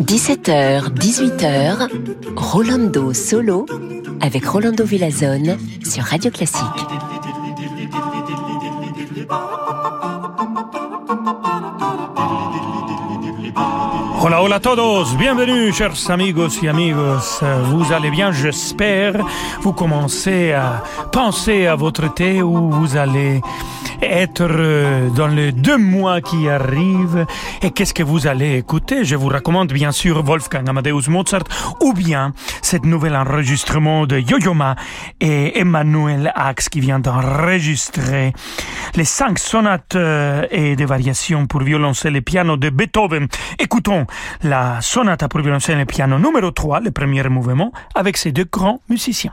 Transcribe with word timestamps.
17h, 0.00 0.90
18h, 0.94 1.88
Rolando 2.34 3.14
Solo 3.14 3.66
avec 4.20 4.44
Rolando 4.46 4.84
Villazone 4.84 5.56
sur 5.84 6.02
Radio 6.02 6.32
Classique. 6.32 6.64
Hola, 14.22 14.42
hola 14.42 14.56
a 14.56 14.60
todos, 14.60 15.16
bienvenue 15.16 15.72
chers 15.72 16.10
amigos 16.10 16.60
y 16.62 16.68
amigos. 16.68 17.40
Vous 17.66 17.92
allez 17.92 18.10
bien, 18.10 18.32
j'espère. 18.32 19.14
Vous 19.60 19.72
commencez 19.72 20.52
à 20.52 20.82
penser 21.12 21.66
à 21.66 21.76
votre 21.76 22.12
thé 22.12 22.42
ou 22.42 22.68
vous 22.70 22.96
allez 22.96 23.40
être 24.02 24.46
euh, 24.48 25.08
dans 25.10 25.26
les 25.26 25.52
deux 25.52 25.78
mois 25.78 26.20
qui 26.20 26.48
arrivent. 26.48 27.26
Et 27.62 27.70
qu'est-ce 27.70 27.94
que 27.94 28.02
vous 28.02 28.26
allez 28.26 28.56
écouter? 28.56 29.04
Je 29.04 29.16
vous 29.16 29.28
recommande 29.28 29.72
bien 29.72 29.92
sûr 29.92 30.22
Wolfgang 30.22 30.68
Amadeus 30.68 31.08
Mozart 31.08 31.44
ou 31.80 31.92
bien 31.92 32.32
cet 32.62 32.84
nouvel 32.84 33.16
enregistrement 33.16 34.06
de 34.06 34.18
Yo-Yo 34.18 34.54
Ma 34.54 34.76
et 35.20 35.58
Emmanuel 35.58 36.32
Axe 36.34 36.68
qui 36.68 36.80
vient 36.80 36.98
d'enregistrer 36.98 38.32
les 38.96 39.04
cinq 39.04 39.38
sonates 39.38 39.96
euh, 39.96 40.46
et 40.50 40.76
des 40.76 40.84
variations 40.84 41.46
pour 41.46 41.62
violoncelle 41.62 42.16
et 42.16 42.20
piano 42.20 42.56
de 42.56 42.70
Beethoven. 42.70 43.28
Écoutons 43.58 44.06
la 44.42 44.80
sonate 44.80 45.26
pour 45.28 45.40
violoncelle 45.40 45.80
et 45.80 45.86
piano 45.86 46.18
numéro 46.18 46.50
3, 46.50 46.80
le 46.80 46.90
premier 46.90 47.28
mouvement, 47.28 47.72
avec 47.94 48.16
ces 48.16 48.32
deux 48.32 48.48
grands 48.50 48.80
musiciens. 48.88 49.32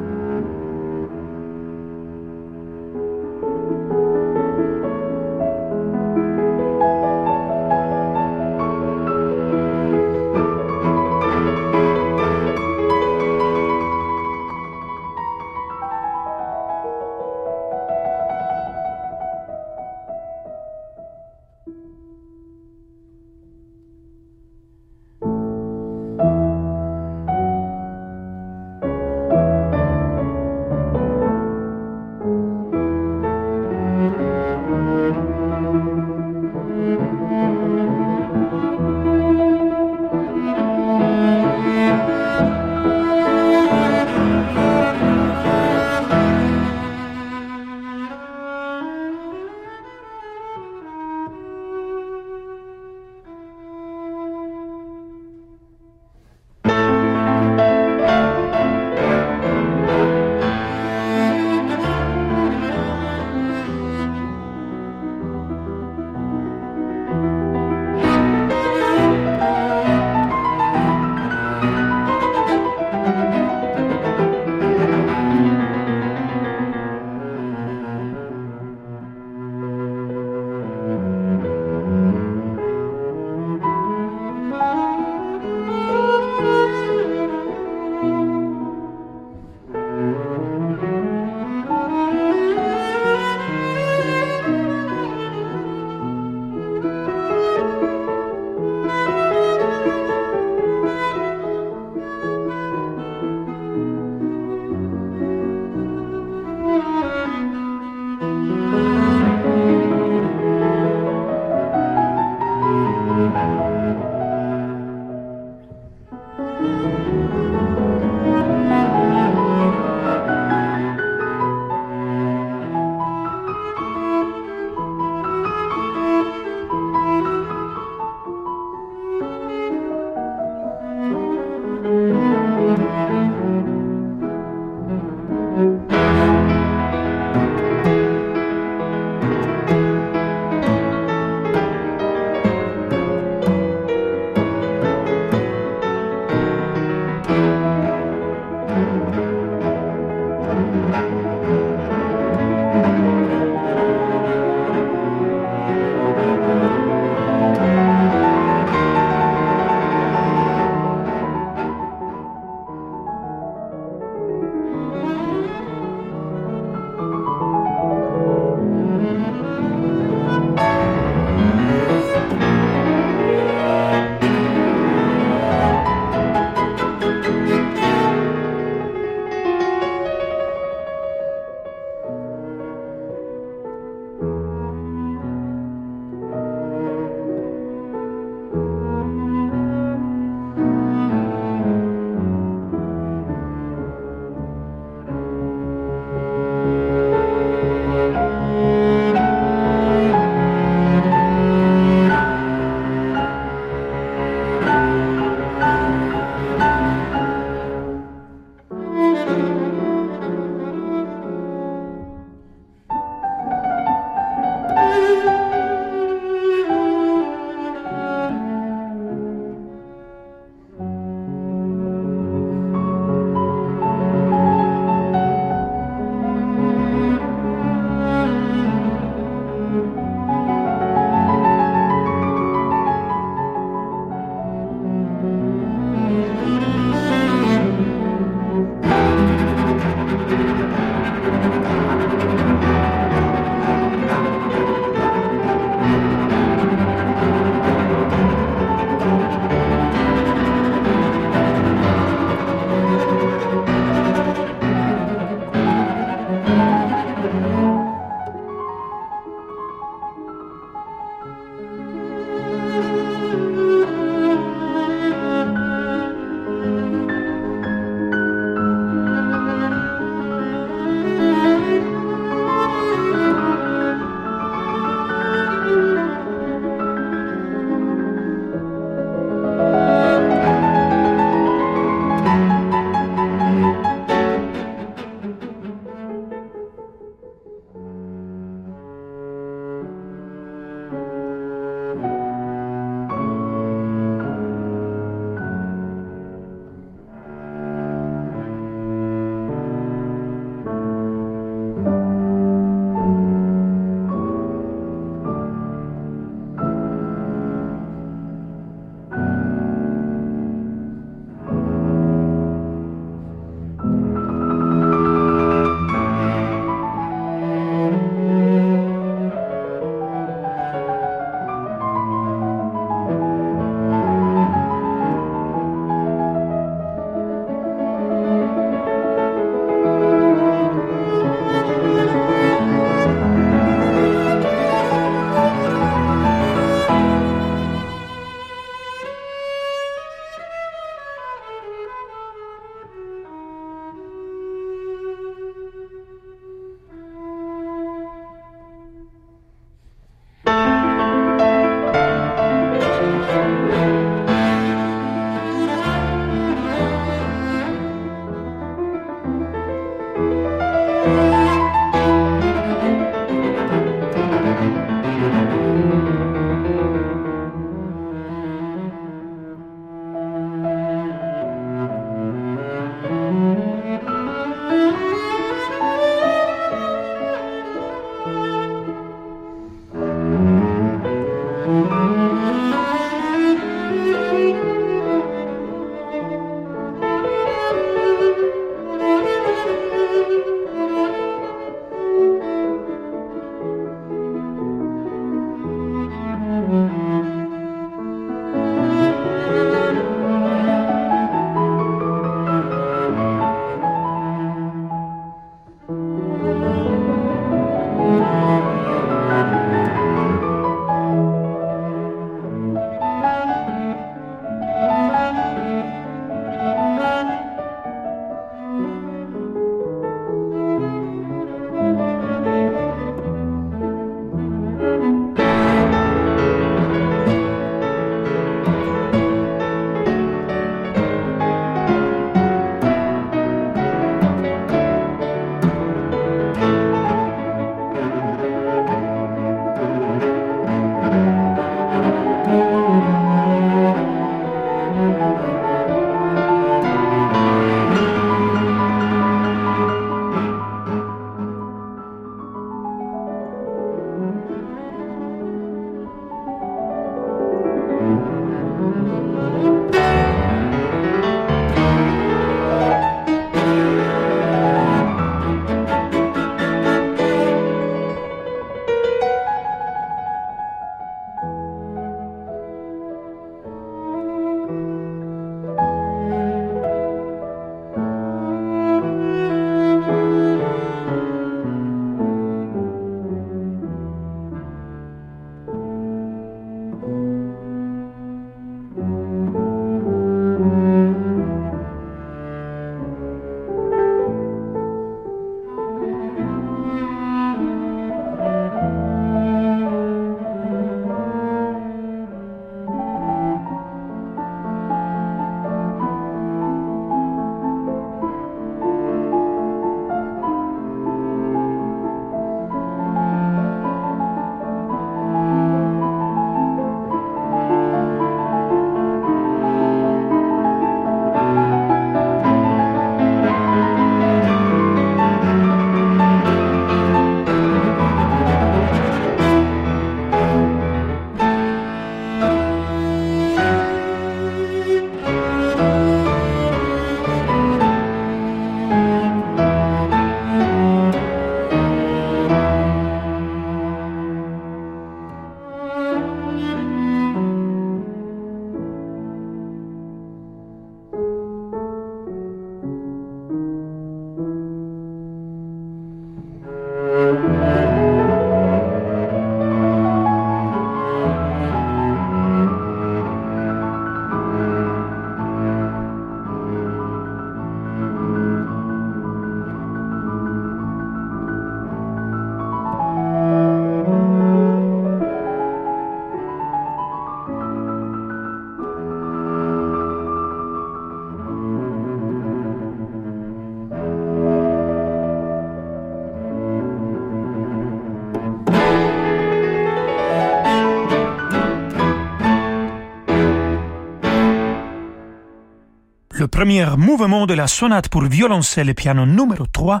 Premier 596.56 596.86
mouvement 596.96 597.44
de 597.44 597.52
la 597.52 597.66
sonate 597.66 598.08
pour 598.08 598.22
violoncelle 598.22 598.88
et 598.88 598.94
piano 598.94 599.26
numéro 599.26 599.66
3 599.66 600.00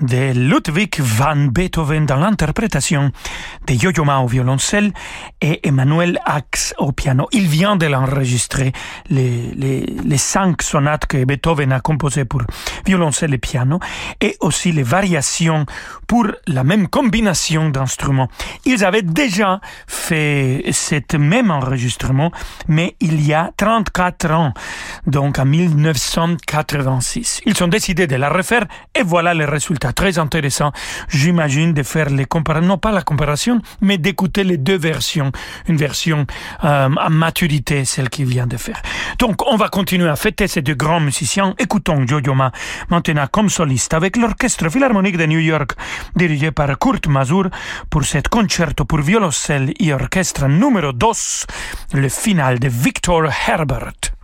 de 0.00 0.32
Ludwig 0.32 0.98
van 1.00 1.36
Beethoven 1.36 2.06
dans 2.06 2.16
l'interprétation 2.16 3.12
de 3.66 3.74
Yo-Yo 3.74 4.02
Ma 4.02 4.20
au 4.20 4.26
violoncelle 4.26 4.94
et 5.42 5.68
Emmanuel 5.68 6.18
Axe 6.24 6.74
au 6.78 6.92
piano. 6.92 7.28
Il 7.32 7.46
vient 7.46 7.76
de 7.76 7.84
l'enregistrer, 7.84 8.72
les, 9.10 10.16
cinq 10.16 10.62
sonates 10.62 11.04
que 11.04 11.22
Beethoven 11.24 11.72
a 11.72 11.80
composées 11.80 12.24
pour 12.24 12.40
violoncelle 12.86 13.34
et 13.34 13.38
piano, 13.38 13.78
et 14.22 14.36
aussi 14.40 14.72
les 14.72 14.82
variations 14.82 15.66
pour 16.06 16.26
la 16.46 16.64
même 16.64 16.88
combinaison 16.88 17.68
d'instruments. 17.68 18.28
Ils 18.64 18.82
avaient 18.82 19.02
déjà 19.02 19.60
fait 19.86 20.64
cet 20.72 21.14
même 21.14 21.50
enregistrement, 21.50 22.32
mais 22.66 22.96
il 23.00 23.24
y 23.26 23.34
a 23.34 23.50
34 23.58 24.30
ans, 24.30 24.54
donc 25.06 25.38
en 25.38 25.44
1986. 25.82 27.42
Ils 27.46 27.62
ont 27.62 27.68
décidé 27.68 28.06
de 28.06 28.16
la 28.16 28.28
refaire 28.28 28.66
et 28.94 29.02
voilà 29.02 29.34
le 29.34 29.44
résultat. 29.44 29.92
Très 29.92 30.18
intéressant, 30.18 30.72
j'imagine, 31.08 31.72
de 31.72 31.82
faire 31.82 32.10
les 32.10 32.24
comparaisons, 32.24 32.66
non 32.66 32.78
pas 32.78 32.92
la 32.92 33.02
comparaison, 33.02 33.60
mais 33.80 33.98
d'écouter 33.98 34.44
les 34.44 34.58
deux 34.58 34.78
versions. 34.78 35.32
Une 35.68 35.76
version 35.76 36.26
euh, 36.64 36.88
à 36.96 37.08
maturité, 37.08 37.84
celle 37.84 38.08
qu'il 38.08 38.26
vient 38.26 38.46
de 38.46 38.56
faire. 38.56 38.80
Donc, 39.18 39.42
on 39.46 39.56
va 39.56 39.68
continuer 39.68 40.08
à 40.08 40.16
fêter 40.16 40.46
ces 40.46 40.62
deux 40.62 40.74
grands 40.74 41.00
musiciens. 41.00 41.54
Écoutons 41.58 42.06
Jojo 42.06 42.34
Ma 42.34 42.52
maintenant 42.88 43.26
comme 43.30 43.48
soliste 43.48 43.94
avec 43.94 44.16
l'Orchestre 44.16 44.68
Philharmonique 44.68 45.16
de 45.16 45.26
New 45.26 45.38
York, 45.38 45.72
dirigé 46.14 46.50
par 46.52 46.78
Kurt 46.78 47.06
Masur, 47.06 47.48
pour 47.90 48.04
cet 48.04 48.28
concerto 48.28 48.84
pour 48.84 49.00
violoncelle 49.00 49.72
et 49.78 49.92
orchestre 49.92 50.46
numéro 50.46 50.92
2, 50.92 51.06
le 51.94 52.08
final 52.08 52.58
de 52.58 52.68
Victor 52.68 53.28
Herbert. 53.48 54.21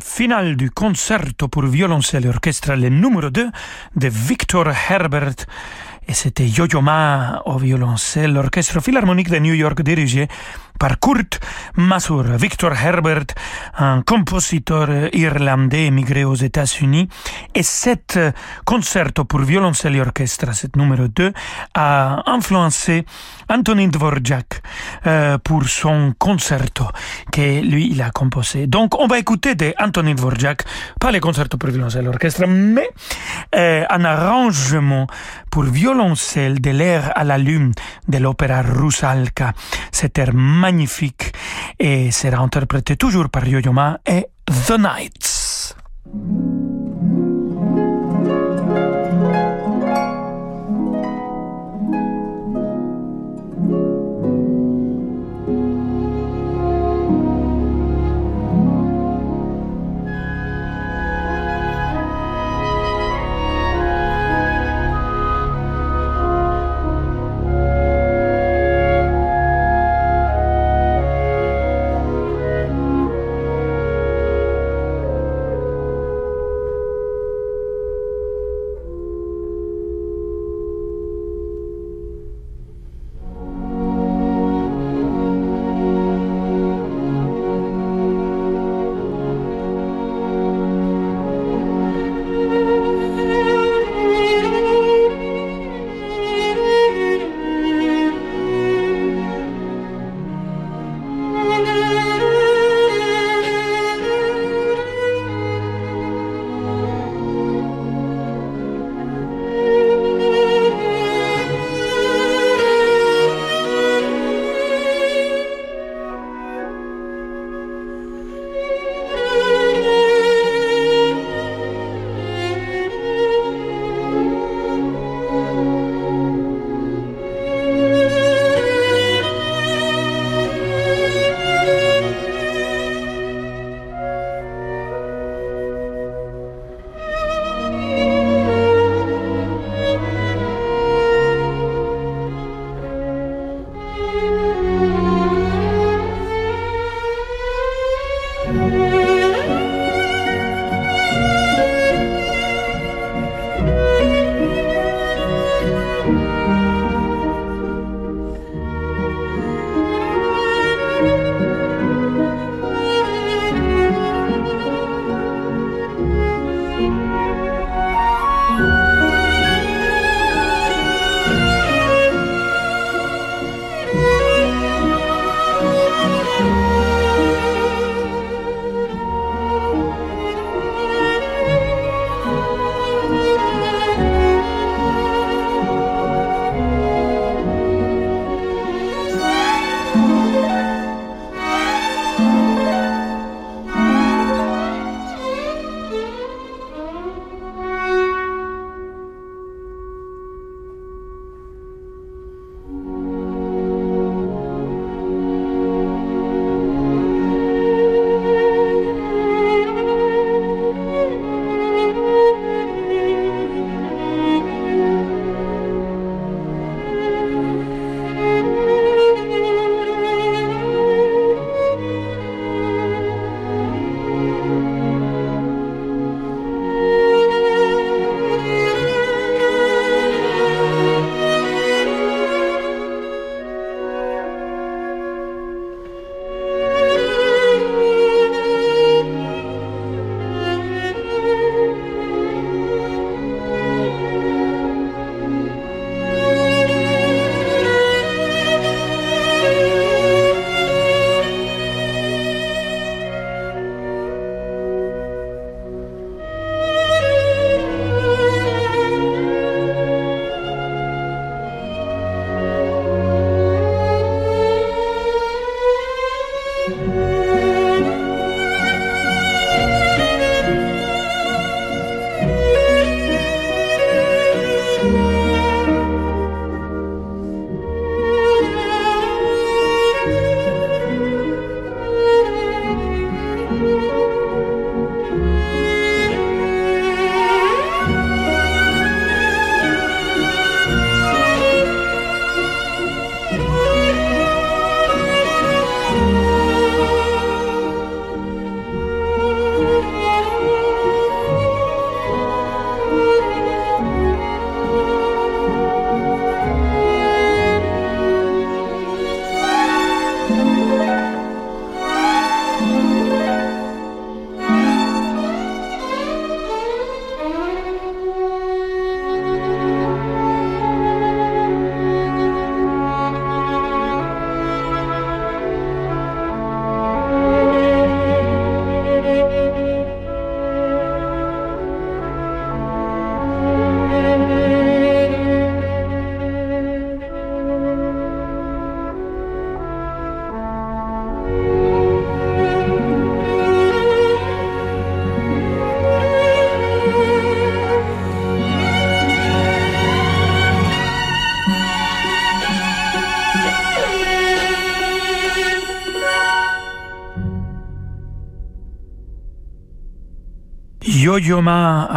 Final 0.00 0.56
du 0.56 0.70
concerto 0.70 1.48
pour 1.48 1.66
violoncelle 1.66 2.26
et 2.26 2.28
orchestre, 2.28 2.74
le 2.74 2.88
numéro 2.88 3.30
2 3.30 3.50
de 3.96 4.08
Victor 4.08 4.68
Herbert. 4.88 5.46
Et 6.08 6.14
c'était 6.14 6.46
Yo-Yo 6.46 6.80
Ma 6.80 7.42
au 7.44 7.58
violoncelle, 7.58 8.32
l'orchestre 8.32 8.80
philharmonique 8.80 9.30
de 9.30 9.38
New 9.38 9.54
York 9.54 9.82
dirigé 9.82 10.28
par 10.80 10.98
Kurt 10.98 11.38
Masur. 11.76 12.24
Victor 12.38 12.72
Herbert, 12.72 13.26
un 13.78 14.00
compositeur 14.02 14.88
irlandais 15.12 15.84
émigré 15.86 16.24
aux 16.24 16.34
États-Unis. 16.34 17.06
Et 17.54 17.62
cet 17.62 18.18
concerto 18.64 19.24
pour 19.26 19.40
violoncelle 19.42 19.96
et 19.96 20.00
orchestre, 20.00 20.52
cet 20.54 20.76
numéro 20.76 21.06
2, 21.06 21.32
a 21.74 22.22
influencé 22.26 23.04
Antonin 23.50 23.88
Dvorak 23.88 24.62
euh, 25.06 25.36
pour 25.38 25.64
son 25.68 26.14
concerto 26.18 26.86
que 27.30 27.60
lui, 27.60 27.90
il 27.90 28.00
a 28.00 28.10
composé. 28.10 28.66
Donc, 28.66 28.98
on 28.98 29.06
va 29.06 29.18
écouter 29.18 29.54
de 29.54 29.74
Antonin 29.78 30.14
Dvorak, 30.14 30.64
pas 30.98 31.12
les 31.12 31.20
concertos 31.20 31.58
pour 31.58 31.68
violoncelle 31.68 32.06
et 32.06 32.08
orchestre, 32.08 32.46
mais 32.46 32.88
euh, 33.54 33.84
un 33.90 34.04
arrangement 34.04 35.06
pour 35.50 35.64
violoncelle 35.64 36.60
de 36.60 36.70
l'air 36.70 37.12
à 37.14 37.24
la 37.24 37.36
lune 37.36 37.72
de 38.08 38.16
l'opéra 38.16 38.62
Rusalka. 38.62 39.52
Cet 39.92 40.18
air 40.18 40.32
magnifique 40.32 40.69
et 41.78 42.10
sera 42.10 42.38
interprété 42.38 42.96
toujours 42.96 43.28
par 43.28 43.46
Yo-Yo 43.46 43.72
et 44.06 44.26
The 44.66 44.78
Nights. 44.78 45.76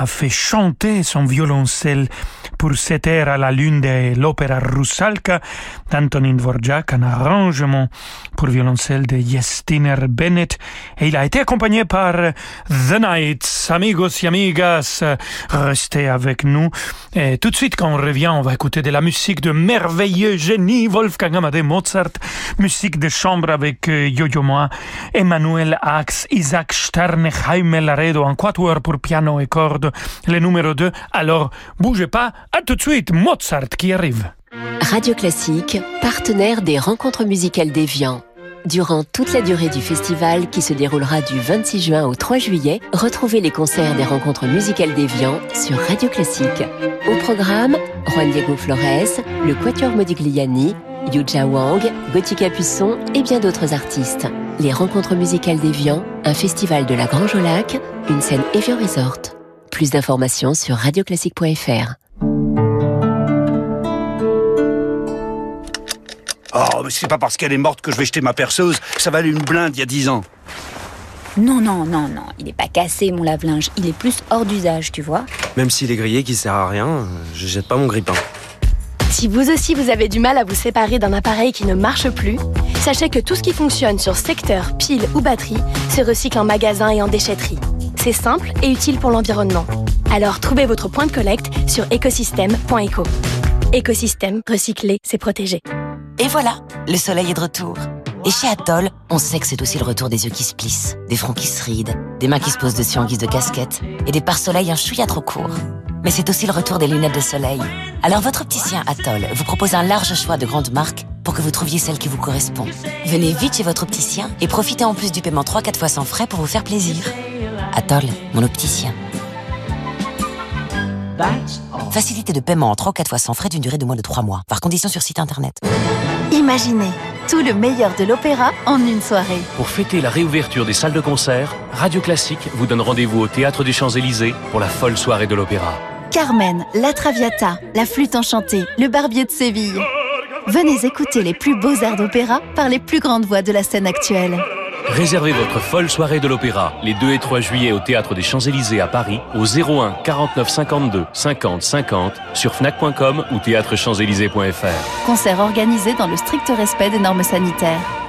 A 0.03 0.05
fait 0.05 0.27
chanter 0.27 1.01
son 1.01 1.23
violoncelle 1.23 2.09
pour 2.57 2.75
cette 2.75 3.07
air 3.07 3.29
à 3.29 3.37
la 3.37 3.51
lune 3.51 3.79
de 3.79 4.19
l'opéra 4.19 4.59
Russalka 4.59 5.39
d'Antonin 5.93 6.33
Dvorak, 6.33 6.93
un 6.93 7.03
arrangement 7.03 7.87
pour 8.35 8.47
violoncelle 8.47 9.05
de 9.05 9.15
Yestiner 9.15 10.07
Bennett. 10.09 10.57
Et 10.97 11.07
il 11.07 11.15
a 11.15 11.23
été 11.23 11.39
accompagné 11.39 11.85
par 11.85 12.15
The 12.67 12.97
Knights. 12.99 13.67
Amigos 13.69 14.23
y 14.23 14.27
amigas, 14.27 15.03
restez 15.49 16.07
avec 16.07 16.43
nous. 16.43 16.69
Et 17.13 17.37
tout 17.37 17.51
de 17.51 17.55
suite, 17.55 17.75
quand 17.75 17.89
on 17.89 17.97
revient, 17.97 18.29
on 18.29 18.41
va 18.41 18.53
écouter 18.53 18.81
de 18.81 18.89
la 18.89 19.01
musique 19.01 19.41
de 19.41 19.51
merveilleux 19.51 20.35
génie 20.35 20.87
Wolfgang 20.87 21.35
Amadeus 21.35 21.63
Mozart, 21.63 22.13
musique 22.57 22.97
de 22.97 23.09
chambre 23.09 23.51
avec 23.51 23.87
euh, 23.87 24.07
Yo-Yo 24.07 24.41
Ma, 24.41 24.69
Emmanuel 25.13 25.77
Ax, 25.81 26.27
Isaac 26.31 26.73
Sterne, 26.73 27.29
Jaime 27.29 27.79
Laredo 27.85 28.23
en 28.23 28.33
quatuor 28.35 28.81
pour 28.81 28.99
piano 28.99 29.39
et 29.39 29.47
cordes, 29.47 29.91
le 30.27 30.39
numéro 30.39 30.73
2. 30.73 30.91
Alors, 31.11 31.51
bougez 31.79 32.07
pas, 32.07 32.33
à 32.51 32.63
tout 32.63 32.75
de 32.75 32.81
suite, 32.81 33.11
Mozart 33.11 33.69
qui 33.77 33.93
arrive. 33.93 34.31
Radio 34.93 35.15
Classique, 35.15 35.79
partenaire 36.03 36.61
des 36.61 36.77
rencontres 36.77 37.25
musicales 37.25 37.71
d'Evian. 37.71 38.21
Durant 38.67 39.03
toute 39.03 39.33
la 39.33 39.41
durée 39.41 39.69
du 39.69 39.81
festival 39.81 40.51
qui 40.51 40.61
se 40.61 40.71
déroulera 40.71 41.21
du 41.21 41.39
26 41.39 41.81
juin 41.81 42.05
au 42.05 42.13
3 42.13 42.37
juillet, 42.37 42.79
retrouvez 42.93 43.41
les 43.41 43.49
concerts 43.49 43.95
des 43.95 44.03
rencontres 44.03 44.45
musicales 44.45 44.93
d'Evian 44.93 45.39
sur 45.55 45.79
Radio 45.79 46.09
Classique. 46.09 46.63
Au 47.11 47.15
programme, 47.23 47.75
Juan 48.05 48.29
Diego 48.29 48.55
Flores, 48.55 48.77
le 49.47 49.55
Quatuor 49.55 49.95
Modigliani, 49.95 50.75
Yuja 51.11 51.47
Wang, 51.47 51.81
Gauthier 52.13 52.37
Capuçon 52.37 52.99
et 53.15 53.23
bien 53.23 53.39
d'autres 53.39 53.73
artistes. 53.73 54.27
Les 54.59 54.73
rencontres 54.73 55.15
musicales 55.15 55.59
d'Evian, 55.59 56.03
un 56.23 56.35
festival 56.35 56.85
de 56.85 56.93
la 56.93 57.07
Grange 57.07 57.33
au 57.33 57.39
Lac, 57.39 57.81
une 58.11 58.21
scène 58.21 58.43
Evian 58.53 58.77
Resort. 58.77 59.17
Plus 59.71 59.89
d'informations 59.89 60.53
sur 60.53 60.75
radioclassique.fr. 60.75 61.95
Oh, 66.55 66.81
mais 66.83 66.89
c'est 66.89 67.07
pas 67.07 67.17
parce 67.17 67.37
qu'elle 67.37 67.53
est 67.53 67.57
morte 67.57 67.81
que 67.81 67.91
je 67.91 67.97
vais 67.97 68.05
jeter 68.05 68.21
ma 68.21 68.33
perceuse. 68.33 68.79
Ça 68.97 69.09
valait 69.09 69.29
une 69.29 69.39
blinde 69.39 69.75
il 69.75 69.79
y 69.79 69.83
a 69.83 69.85
dix 69.85 70.07
ans. 70.09 70.23
Non, 71.35 71.59
non, 71.59 71.83
non, 71.83 72.07
non. 72.07 72.25
Il 72.37 72.45
n'est 72.45 72.53
pas 72.53 72.67
cassé, 72.67 73.11
mon 73.11 73.23
lave-linge. 73.23 73.69
Il 73.77 73.87
est 73.87 73.93
plus 73.93 74.19
hors 74.29 74.45
d'usage, 74.45 74.91
tu 74.91 75.01
vois. 75.01 75.25
Même 75.57 75.71
s'il 75.71 75.89
est 75.89 75.95
grillé, 75.95 76.23
qui 76.23 76.35
sert 76.35 76.53
à 76.53 76.69
rien, 76.69 77.07
je 77.33 77.47
jette 77.47 77.67
pas 77.67 77.75
mon 77.75 77.87
grippin. 77.87 78.13
Si 79.09 79.27
vous 79.27 79.49
aussi 79.49 79.73
vous 79.73 79.89
avez 79.89 80.09
du 80.09 80.19
mal 80.19 80.37
à 80.37 80.43
vous 80.43 80.55
séparer 80.55 80.99
d'un 80.99 81.13
appareil 81.13 81.51
qui 81.51 81.65
ne 81.65 81.75
marche 81.75 82.09
plus, 82.09 82.37
sachez 82.81 83.09
que 83.09 83.19
tout 83.19 83.35
ce 83.35 83.41
qui 83.41 83.53
fonctionne 83.53 83.99
sur 83.99 84.15
secteur, 84.15 84.75
pile 84.77 85.07
ou 85.13 85.21
batterie 85.21 85.57
se 85.89 86.01
recycle 86.01 86.39
en 86.39 86.45
magasin 86.45 86.89
et 86.89 87.01
en 87.01 87.07
déchetterie. 87.07 87.59
C'est 87.95 88.11
simple 88.11 88.51
et 88.61 88.71
utile 88.71 88.97
pour 88.97 89.11
l'environnement. 89.11 89.65
Alors 90.11 90.39
trouvez 90.39 90.65
votre 90.65 90.87
point 90.87 91.05
de 91.05 91.11
collecte 91.11 91.47
sur 91.67 91.85
écosystème.eco. 91.91 93.03
Écosystème, 93.71 94.41
recycler, 94.47 94.97
c'est 95.03 95.17
protéger. 95.19 95.61
Et 96.19 96.27
voilà, 96.27 96.57
le 96.87 96.97
soleil 96.97 97.31
est 97.31 97.33
de 97.33 97.41
retour. 97.41 97.75
Et 98.25 98.31
chez 98.31 98.47
Atoll, 98.47 98.89
on 99.09 99.17
sait 99.17 99.39
que 99.39 99.47
c'est 99.47 99.61
aussi 99.61 99.79
le 99.79 99.83
retour 99.83 100.09
des 100.09 100.25
yeux 100.25 100.31
qui 100.31 100.43
se 100.43 100.53
plissent, 100.53 100.95
des 101.09 101.15
fronts 101.15 101.33
qui 101.33 101.47
se 101.47 101.63
rident, 101.63 101.93
des 102.19 102.27
mains 102.27 102.39
qui 102.39 102.51
se 102.51 102.57
posent 102.57 102.75
dessus 102.75 102.99
en 102.99 103.05
guise 103.05 103.17
de 103.17 103.25
casquette, 103.25 103.81
et 104.05 104.11
des 104.11 104.21
pare-soleil 104.21 104.71
un 104.71 104.75
chouïa 104.75 105.07
trop 105.07 105.21
court. 105.21 105.49
Mais 106.03 106.11
c'est 106.11 106.29
aussi 106.29 106.45
le 106.45 106.51
retour 106.51 106.77
des 106.77 106.87
lunettes 106.87 107.15
de 107.15 107.19
soleil. 107.19 107.61
Alors 108.03 108.21
votre 108.21 108.41
opticien 108.41 108.83
Atoll 108.85 109.25
vous 109.33 109.43
propose 109.43 109.73
un 109.73 109.83
large 109.83 110.13
choix 110.13 110.37
de 110.37 110.45
grandes 110.45 110.71
marques 110.71 111.05
pour 111.23 111.33
que 111.33 111.41
vous 111.41 111.51
trouviez 111.51 111.79
celle 111.79 111.97
qui 111.97 112.09
vous 112.09 112.17
correspond. 112.17 112.65
Venez 113.05 113.33
vite 113.33 113.55
chez 113.55 113.63
votre 113.63 113.83
opticien 113.83 114.29
et 114.39 114.47
profitez 114.47 114.85
en 114.85 114.93
plus 114.93 115.11
du 115.11 115.21
paiement 115.21 115.43
3-4 115.43 115.77
fois 115.77 115.87
sans 115.87 116.05
frais 116.05 116.27
pour 116.27 116.39
vous 116.39 116.47
faire 116.47 116.63
plaisir. 116.63 117.03
Atoll, 117.73 118.03
mon 118.33 118.43
opticien. 118.43 118.93
Facilité 121.91 122.33
de 122.33 122.39
paiement 122.39 122.71
en 122.71 122.75
3 122.75 122.93
4 122.93 123.09
fois 123.09 123.17
sans 123.17 123.33
frais 123.33 123.49
d'une 123.49 123.61
durée 123.61 123.77
de 123.77 123.85
moins 123.85 123.95
de 123.95 124.01
3 124.01 124.23
mois. 124.23 124.41
Par 124.47 124.61
condition 124.61 124.89
sur 124.89 125.01
site 125.01 125.19
internet. 125.19 125.57
Imaginez 126.31 126.89
tout 127.29 127.41
le 127.41 127.53
meilleur 127.53 127.91
de 127.97 128.03
l'opéra 128.03 128.51
en 128.65 128.79
une 128.79 129.01
soirée. 129.01 129.41
Pour 129.55 129.69
fêter 129.69 130.01
la 130.01 130.09
réouverture 130.09 130.65
des 130.65 130.73
salles 130.73 130.93
de 130.93 130.99
concert, 130.99 131.55
Radio 131.71 132.01
Classique 132.01 132.49
vous 132.55 132.65
donne 132.65 132.81
rendez-vous 132.81 133.21
au 133.21 133.27
Théâtre 133.27 133.63
des 133.63 133.73
Champs-Élysées 133.73 134.33
pour 134.51 134.59
la 134.59 134.67
folle 134.67 134.97
soirée 134.97 135.27
de 135.27 135.35
l'opéra. 135.35 135.73
Carmen, 136.11 136.65
la 136.73 136.93
Traviata, 136.93 137.59
la 137.75 137.85
flûte 137.85 138.15
enchantée, 138.15 138.65
le 138.77 138.87
barbier 138.87 139.25
de 139.25 139.31
Séville. 139.31 139.81
Venez 140.47 140.85
écouter 140.85 141.23
les 141.23 141.33
plus 141.33 141.59
beaux 141.59 141.75
airs 141.75 141.95
d'opéra 141.95 142.41
par 142.55 142.67
les 142.69 142.79
plus 142.79 142.99
grandes 142.99 143.25
voix 143.25 143.41
de 143.41 143.51
la 143.51 143.63
scène 143.63 143.87
actuelle. 143.87 144.37
Réservez 144.93 145.31
votre 145.31 145.59
folle 145.59 145.89
soirée 145.89 146.19
de 146.19 146.27
l'opéra 146.27 146.71
les 146.83 146.93
2 146.93 147.13
et 147.13 147.17
3 147.17 147.39
juillet 147.39 147.71
au 147.71 147.79
Théâtre 147.79 148.13
des 148.13 148.21
Champs-Élysées 148.21 148.79
à 148.79 148.85
Paris 148.85 149.19
au 149.33 149.43
01 149.43 149.95
49 150.03 150.47
52 150.47 151.05
50 151.11 151.63
50 151.63 152.13
sur 152.35 152.53
fnac.com 152.53 153.25
ou 153.31 153.39
théâtrechamps-élysées.fr. 153.39 155.05
Concert 155.07 155.39
organisé 155.39 155.95
dans 155.95 156.05
le 156.05 156.15
strict 156.15 156.47
respect 156.55 156.91
des 156.91 156.99
normes 156.99 157.23
sanitaires. 157.23 158.02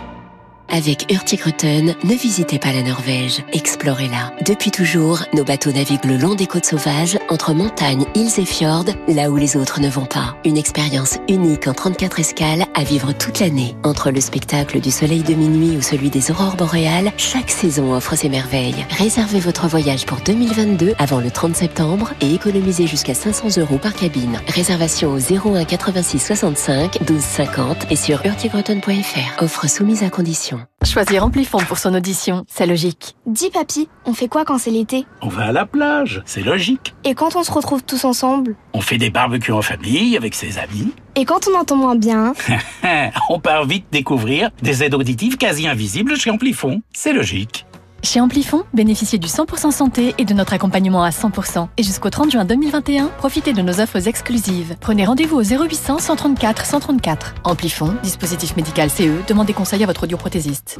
Avec 0.68 1.12
Hurtigruten, 1.12 1.94
ne 2.02 2.14
visitez 2.14 2.58
pas 2.58 2.72
la 2.72 2.82
Norvège, 2.82 3.44
explorez-la. 3.52 4.32
Depuis 4.44 4.70
toujours, 4.70 5.20
nos 5.32 5.44
bateaux 5.44 5.70
naviguent 5.70 6.04
le 6.04 6.16
long 6.16 6.34
des 6.34 6.46
côtes 6.46 6.64
sauvages, 6.64 7.16
entre 7.28 7.54
montagnes, 7.54 8.06
îles 8.14 8.40
et 8.40 8.44
fjords, 8.44 8.86
là 9.06 9.30
où 9.30 9.36
les 9.36 9.56
autres 9.56 9.80
ne 9.80 9.88
vont 9.88 10.06
pas. 10.06 10.36
Une 10.44 10.56
expérience 10.56 11.18
unique 11.28 11.68
en 11.68 11.74
34 11.74 12.18
escales 12.18 12.64
à 12.74 12.82
vivre 12.82 13.12
toute 13.12 13.40
l'année. 13.40 13.76
Entre 13.84 14.10
le 14.10 14.20
spectacle 14.20 14.80
du 14.80 14.90
soleil 14.90 15.22
de 15.22 15.34
minuit 15.34 15.76
ou 15.76 15.82
celui 15.82 16.10
des 16.10 16.30
aurores 16.30 16.56
boréales, 16.56 17.12
chaque 17.18 17.50
saison 17.50 17.94
offre 17.94 18.16
ses 18.16 18.28
merveilles. 18.28 18.84
Réservez 18.98 19.40
votre 19.40 19.68
voyage 19.68 20.06
pour 20.06 20.18
2022 20.18 20.94
avant 20.98 21.20
le 21.20 21.30
30 21.30 21.54
septembre 21.54 22.12
et 22.20 22.34
économisez 22.34 22.86
jusqu'à 22.86 23.14
500 23.14 23.60
euros 23.60 23.78
par 23.78 23.94
cabine. 23.94 24.40
Réservation 24.48 25.12
au 25.12 25.18
01 25.18 25.64
86 25.64 26.18
65 26.18 27.04
12 27.04 27.20
50 27.20 27.92
et 27.92 27.96
sur 27.96 28.24
hurtigruten.fr. 28.24 29.42
Offre 29.42 29.68
soumise 29.68 30.02
à 30.02 30.10
condition. 30.10 30.53
Choisir 30.84 31.24
Amplifon 31.24 31.58
pour 31.58 31.78
son 31.78 31.94
audition, 31.94 32.44
c'est 32.48 32.66
logique. 32.66 33.16
Dis 33.26 33.50
papy, 33.50 33.88
on 34.04 34.12
fait 34.12 34.28
quoi 34.28 34.44
quand 34.44 34.58
c'est 34.58 34.70
l'été? 34.70 35.06
On 35.22 35.28
va 35.28 35.46
à 35.46 35.52
la 35.52 35.66
plage, 35.66 36.22
c'est 36.26 36.42
logique. 36.42 36.94
Et 37.04 37.14
quand 37.14 37.36
on 37.36 37.42
se 37.42 37.50
retrouve 37.50 37.82
tous 37.82 38.04
ensemble? 38.04 38.54
On 38.74 38.80
fait 38.80 38.98
des 38.98 39.10
barbecues 39.10 39.52
en 39.52 39.62
famille 39.62 40.16
avec 40.16 40.34
ses 40.34 40.58
amis. 40.58 40.92
Et 41.16 41.24
quand 41.24 41.48
on 41.48 41.58
entend 41.58 41.76
moins 41.76 41.96
bien? 41.96 42.34
On 43.30 43.38
part 43.38 43.64
vite 43.66 43.86
découvrir 43.92 44.50
des 44.62 44.82
aides 44.82 44.94
auditives 44.94 45.36
quasi 45.36 45.68
invisibles 45.68 46.16
chez 46.16 46.30
Amplifon. 46.30 46.82
C'est 46.92 47.12
logique. 47.12 47.63
Chez 48.04 48.20
Amplifon, 48.20 48.64
bénéficiez 48.74 49.18
du 49.18 49.28
100% 49.28 49.70
santé 49.70 50.14
et 50.18 50.26
de 50.26 50.34
notre 50.34 50.52
accompagnement 50.52 51.02
à 51.02 51.08
100%. 51.08 51.68
Et 51.78 51.82
jusqu'au 51.82 52.10
30 52.10 52.30
juin 52.32 52.44
2021, 52.44 53.06
profitez 53.06 53.54
de 53.54 53.62
nos 53.62 53.80
offres 53.80 54.06
exclusives. 54.06 54.76
Prenez 54.78 55.06
rendez-vous 55.06 55.36
au 55.38 55.42
0800 55.42 56.00
134 56.00 56.66
134. 56.66 57.34
Amplifon, 57.44 57.94
dispositif 58.02 58.56
médical 58.56 58.90
CE, 58.90 59.26
demandez 59.26 59.54
conseil 59.54 59.82
à 59.82 59.86
votre 59.86 60.02
audioprothésiste. 60.02 60.78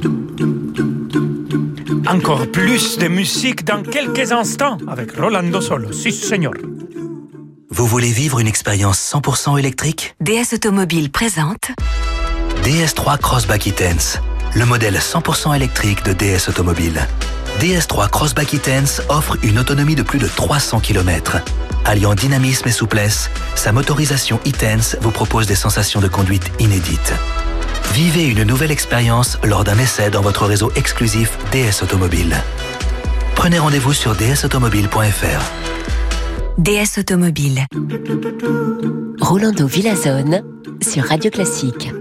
Encore 2.07 2.45
plus 2.51 2.99
de 2.99 3.07
musique 3.07 3.65
dans 3.65 3.81
quelques 3.81 4.31
instants 4.31 4.77
avec 4.87 5.17
Rolando 5.17 5.61
Solo. 5.61 5.91
Si, 5.91 6.11
señor. 6.11 6.53
Vous 7.71 7.87
voulez 7.87 8.11
vivre 8.11 8.39
une 8.39 8.47
expérience 8.47 8.99
100% 8.99 9.57
électrique? 9.57 10.15
DS 10.21 10.53
Automobile 10.53 11.09
présente 11.09 11.71
DS3 12.63 13.17
Crossback 13.17 13.67
E-Tense, 13.67 14.19
le 14.55 14.65
modèle 14.65 14.95
100% 14.95 15.55
électrique 15.55 16.03
de 16.05 16.13
DS 16.13 16.49
Automobile. 16.49 17.05
DS3 17.59 18.09
Crossback 18.09 18.55
E-Tense 18.55 19.01
offre 19.09 19.37
une 19.43 19.59
autonomie 19.59 19.95
de 19.95 20.01
plus 20.01 20.19
de 20.19 20.27
300 20.27 20.79
km. 20.79 21.37
Alliant 21.83 22.15
dynamisme 22.15 22.67
et 22.67 22.71
souplesse, 22.71 23.29
sa 23.55 23.71
motorisation 23.71 24.39
E-Tense 24.47 24.95
vous 25.01 25.11
propose 25.11 25.45
des 25.45 25.55
sensations 25.55 25.99
de 25.99 26.07
conduite 26.07 26.49
inédites. 26.59 27.13
Vivez 27.93 28.27
une 28.27 28.43
nouvelle 28.43 28.71
expérience 28.71 29.37
lors 29.43 29.63
d'un 29.63 29.77
essai 29.77 30.09
dans 30.09 30.21
votre 30.21 30.45
réseau 30.45 30.71
exclusif 30.75 31.37
DS 31.51 31.83
Automobile. 31.83 32.35
Prenez 33.35 33.59
rendez-vous 33.59 33.93
sur 33.93 34.15
dsautomobile.fr. 34.15 35.51
DS 36.57 36.97
Automobile. 36.97 37.65
Rolando 39.19 39.67
Villazone 39.67 40.43
sur 40.81 41.03
Radio 41.03 41.29
Classique. 41.29 41.91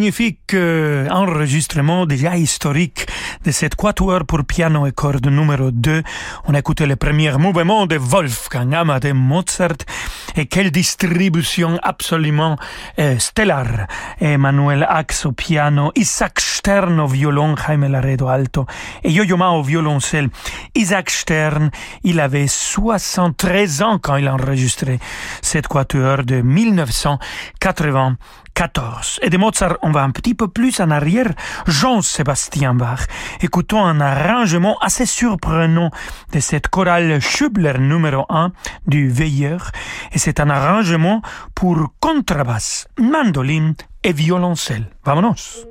Magnifique 0.00 0.54
euh, 0.54 1.06
enregistrement 1.10 2.06
déjà 2.06 2.34
historique 2.34 3.06
de 3.44 3.50
cette 3.50 3.74
quatuor 3.74 4.24
pour 4.24 4.44
piano 4.46 4.86
et 4.86 4.92
cordes 4.92 5.26
numéro 5.26 5.70
2. 5.70 6.02
On 6.46 6.54
a 6.54 6.58
écouté 6.58 6.86
le 6.86 6.96
premier 6.96 7.36
mouvement 7.36 7.84
de 7.86 7.98
Wolfgang 7.98 8.72
Amadeus 8.74 9.12
Mozart 9.12 9.84
et 10.36 10.46
quelle 10.46 10.70
distribution 10.70 11.78
absolument 11.82 12.56
euh, 12.98 13.18
stellare. 13.18 13.88
Emmanuel 14.22 14.86
Ax 14.88 15.26
au 15.26 15.32
piano, 15.32 15.92
Isaac 15.94 16.40
Stern 16.40 16.98
au 16.98 17.06
violon, 17.06 17.54
Jaime 17.56 17.86
Laredo 17.86 18.28
alto 18.28 18.64
et 19.04 19.12
Yo-Yo 19.12 19.36
Ma 19.36 19.50
au 19.50 19.62
violoncelle. 19.62 20.30
Isaac 20.74 21.10
Stern, 21.10 21.70
il 22.04 22.20
avait 22.20 22.46
73 22.46 23.82
ans 23.82 23.98
quand 23.98 24.16
il 24.16 24.28
a 24.28 24.32
enregistré 24.32 24.98
cette 25.42 25.68
quatuor 25.68 26.24
de 26.24 26.40
1980. 26.40 28.16
14. 28.60 29.20
Et 29.22 29.30
de 29.30 29.38
Mozart, 29.38 29.78
on 29.80 29.90
va 29.90 30.02
un 30.02 30.10
petit 30.10 30.34
peu 30.34 30.46
plus 30.46 30.80
en 30.80 30.90
arrière. 30.90 31.32
Jean-Sébastien 31.66 32.74
Bach. 32.74 33.06
Écoutons 33.40 33.82
un 33.82 34.02
arrangement 34.02 34.76
assez 34.80 35.06
surprenant 35.06 35.90
de 36.34 36.40
cette 36.40 36.68
chorale 36.68 37.22
Schubler 37.22 37.78
numéro 37.78 38.26
1 38.28 38.52
du 38.86 39.08
Veilleur. 39.08 39.70
Et 40.12 40.18
c'est 40.18 40.40
un 40.40 40.50
arrangement 40.50 41.22
pour 41.54 41.94
contrebasse, 42.00 42.86
mandoline 42.98 43.76
et 44.04 44.12
violoncelle. 44.12 44.90
Vamonos. 45.06 45.66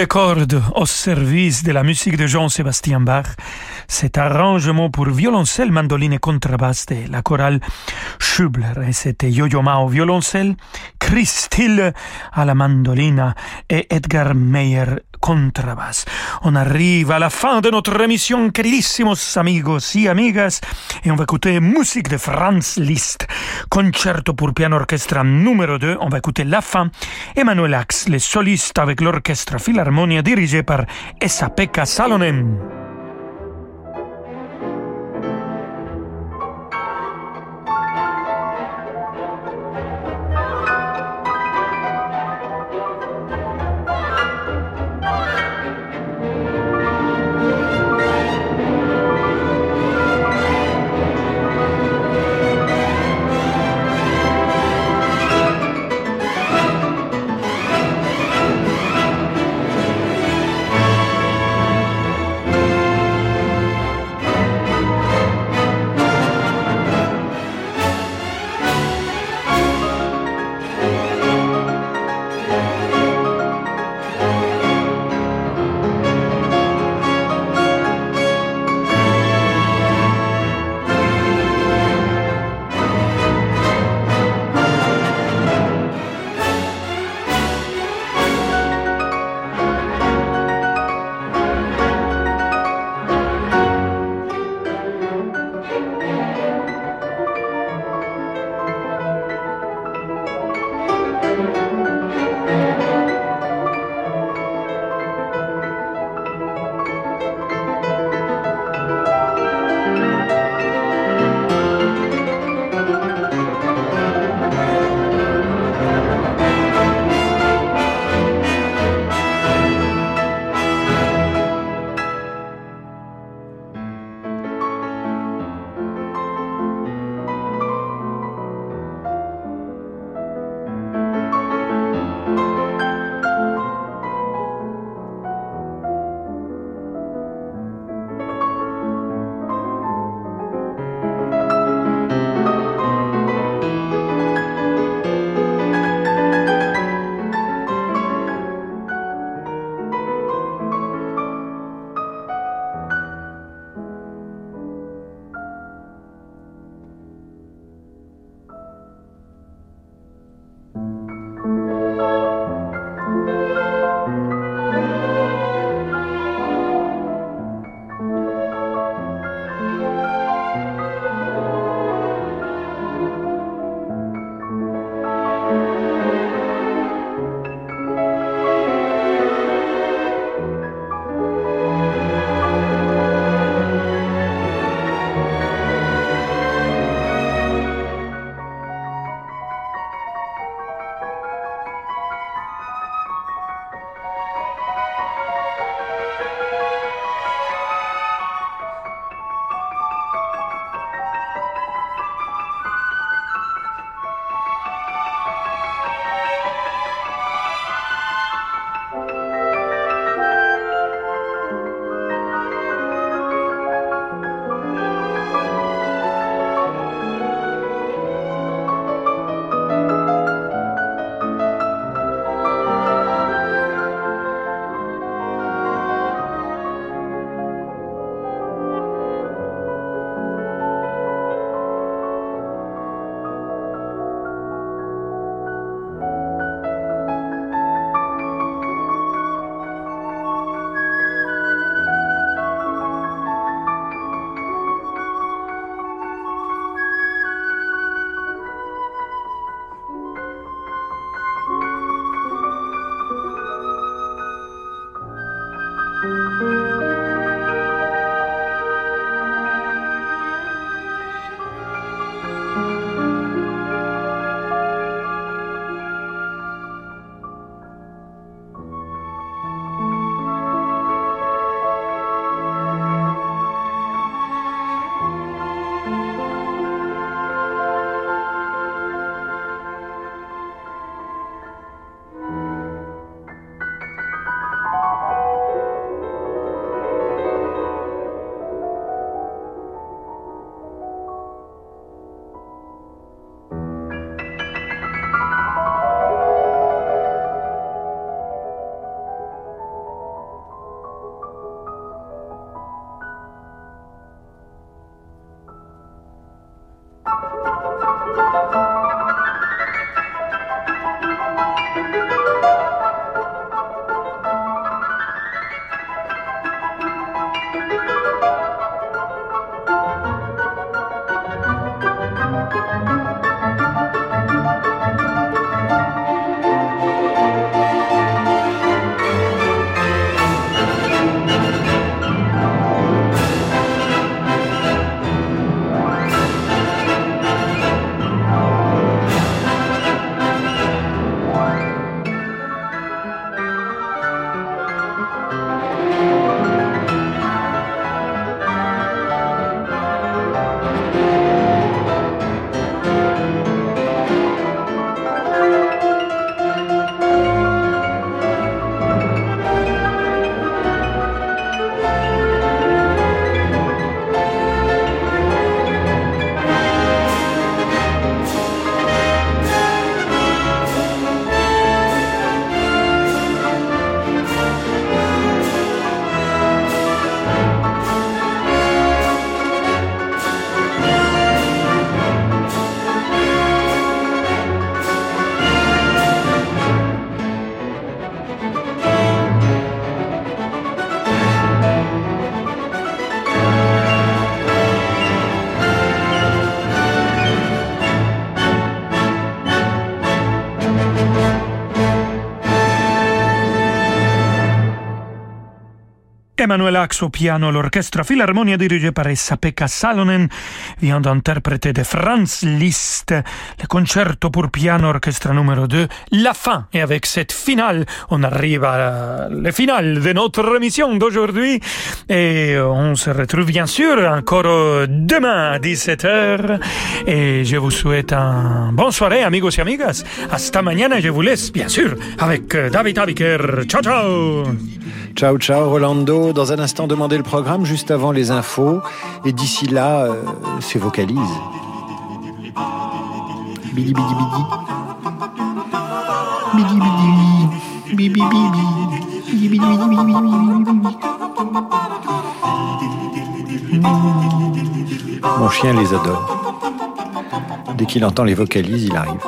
Les 0.00 0.06
cordes 0.06 0.62
au 0.76 0.86
service 0.86 1.62
de 1.62 1.72
la 1.72 1.82
musique 1.82 2.16
de 2.16 2.26
Jean-Sébastien 2.26 3.00
Bach. 3.00 3.26
Cet 3.86 4.16
arrangement 4.16 4.88
pour 4.88 5.10
violoncelle, 5.10 5.70
mandoline 5.70 6.14
et 6.14 6.18
contrebasse 6.18 6.86
de 6.86 7.10
la 7.12 7.20
chorale 7.20 7.60
Schubler. 8.18 8.72
Et 8.88 8.92
c'était 8.92 9.30
Yo-Yo 9.30 9.60
Ma 9.60 9.76
au 9.76 9.88
violoncelle, 9.88 10.56
Chris 10.98 11.48
à 12.32 12.44
la 12.46 12.54
mandoline 12.54 13.34
et 13.68 13.86
Edgar 13.94 14.34
Meyer 14.34 14.86
On 16.42 16.54
arrive 16.54 17.10
à 17.10 17.18
la 17.18 17.30
fin 17.30 17.60
de 17.60 17.70
notre 17.70 18.00
émission, 18.00 18.50
queridísimos 18.50 19.36
amigos 19.36 19.94
y 19.94 20.08
amigas, 20.08 20.60
et 21.04 21.10
on 21.10 21.16
va 21.16 21.24
écouter 21.24 21.60
musique 21.60 22.08
de 22.08 22.16
Franz 22.16 22.80
Liszt, 22.80 23.26
concerto 23.68 24.34
pour 24.34 24.52
piano 24.54 24.76
orchestre 24.76 25.22
numéro 25.22 25.78
2. 25.78 25.98
On 26.00 26.08
va 26.08 26.18
écouter 26.18 26.44
la 26.44 26.60
fin. 26.60 26.90
Emmanuel 27.36 27.74
Ax, 27.74 28.08
les 28.08 28.18
solistes 28.18 28.78
avec 28.78 29.00
l'orchestre 29.00 29.60
Philharmonia 29.60 30.22
dirigé 30.22 30.62
par 30.62 30.84
Esa-Pekka 31.20 31.86
Salonen. 31.86 32.79
Emmanuel 406.40 406.76
Ax 406.76 407.02
au 407.02 407.10
piano, 407.10 407.50
l'orchestre 407.50 408.02
Philharmonia 408.02 408.56
dirigé 408.56 408.92
par 408.92 409.06
Esa-Pekka 409.06 409.68
Salonen 409.68 410.28
vient 410.80 411.00
d'interpréter 411.00 411.72
de 411.74 411.82
Franz 411.82 412.46
Liszt 412.46 413.12
le 413.12 413.66
concerto 413.66 414.30
pour 414.30 414.50
piano 414.50 414.88
orchestre 414.88 415.32
numéro 415.34 415.66
2, 415.66 415.86
la 416.12 416.32
fin. 416.32 416.66
Et 416.72 416.80
avec 416.80 417.04
cette 417.04 417.32
finale, 417.32 417.84
on 418.08 418.22
arrive 418.22 418.64
à 418.64 419.28
la 419.30 419.52
finale 419.52 420.00
de 420.00 420.12
notre 420.12 420.56
émission 420.56 420.96
d'aujourd'hui 420.96 421.60
et 422.08 422.56
on 422.58 422.94
se 422.94 423.10
retrouve 423.10 423.46
bien 423.46 423.66
sûr 423.66 423.98
encore 424.10 424.86
demain 424.88 425.52
à 425.52 425.58
17h 425.58 426.58
et 427.06 427.44
je 427.44 427.56
vous 427.56 427.70
souhaite 427.70 428.12
un 428.12 428.72
bonne 428.72 428.92
soirée 428.92 429.22
amigos 429.22 429.50
et 429.50 429.60
amigas. 429.60 430.04
Hasta 430.30 430.62
mañana, 430.62 431.00
je 431.00 431.08
vous 431.08 431.22
laisse 431.22 431.52
bien 431.52 431.68
sûr 431.68 431.94
avec 432.18 432.56
David 432.56 432.98
Abiker. 432.98 433.64
Ciao 433.68 433.82
ciao 433.82 434.44
Ciao, 435.14 435.36
ciao, 435.38 435.68
Rolando. 435.68 436.29
Dans 436.34 436.52
un 436.52 436.58
instant, 436.60 436.86
demandez 436.86 437.16
le 437.16 437.22
programme 437.24 437.64
juste 437.64 437.90
avant 437.90 438.12
les 438.12 438.30
infos. 438.30 438.80
Et 439.24 439.32
d'ici 439.32 439.66
là, 439.66 440.04
euh, 440.04 440.22
c'est 440.60 440.78
vocalise. 440.78 441.18
Mon 455.38 455.48
chien 455.50 455.72
les 455.72 455.92
adore. 455.92 456.62
Dès 457.76 457.86
qu'il 457.86 458.04
entend 458.04 458.24
les 458.24 458.34
vocalises, 458.34 458.84
il 458.84 458.96
arrive. 458.96 459.20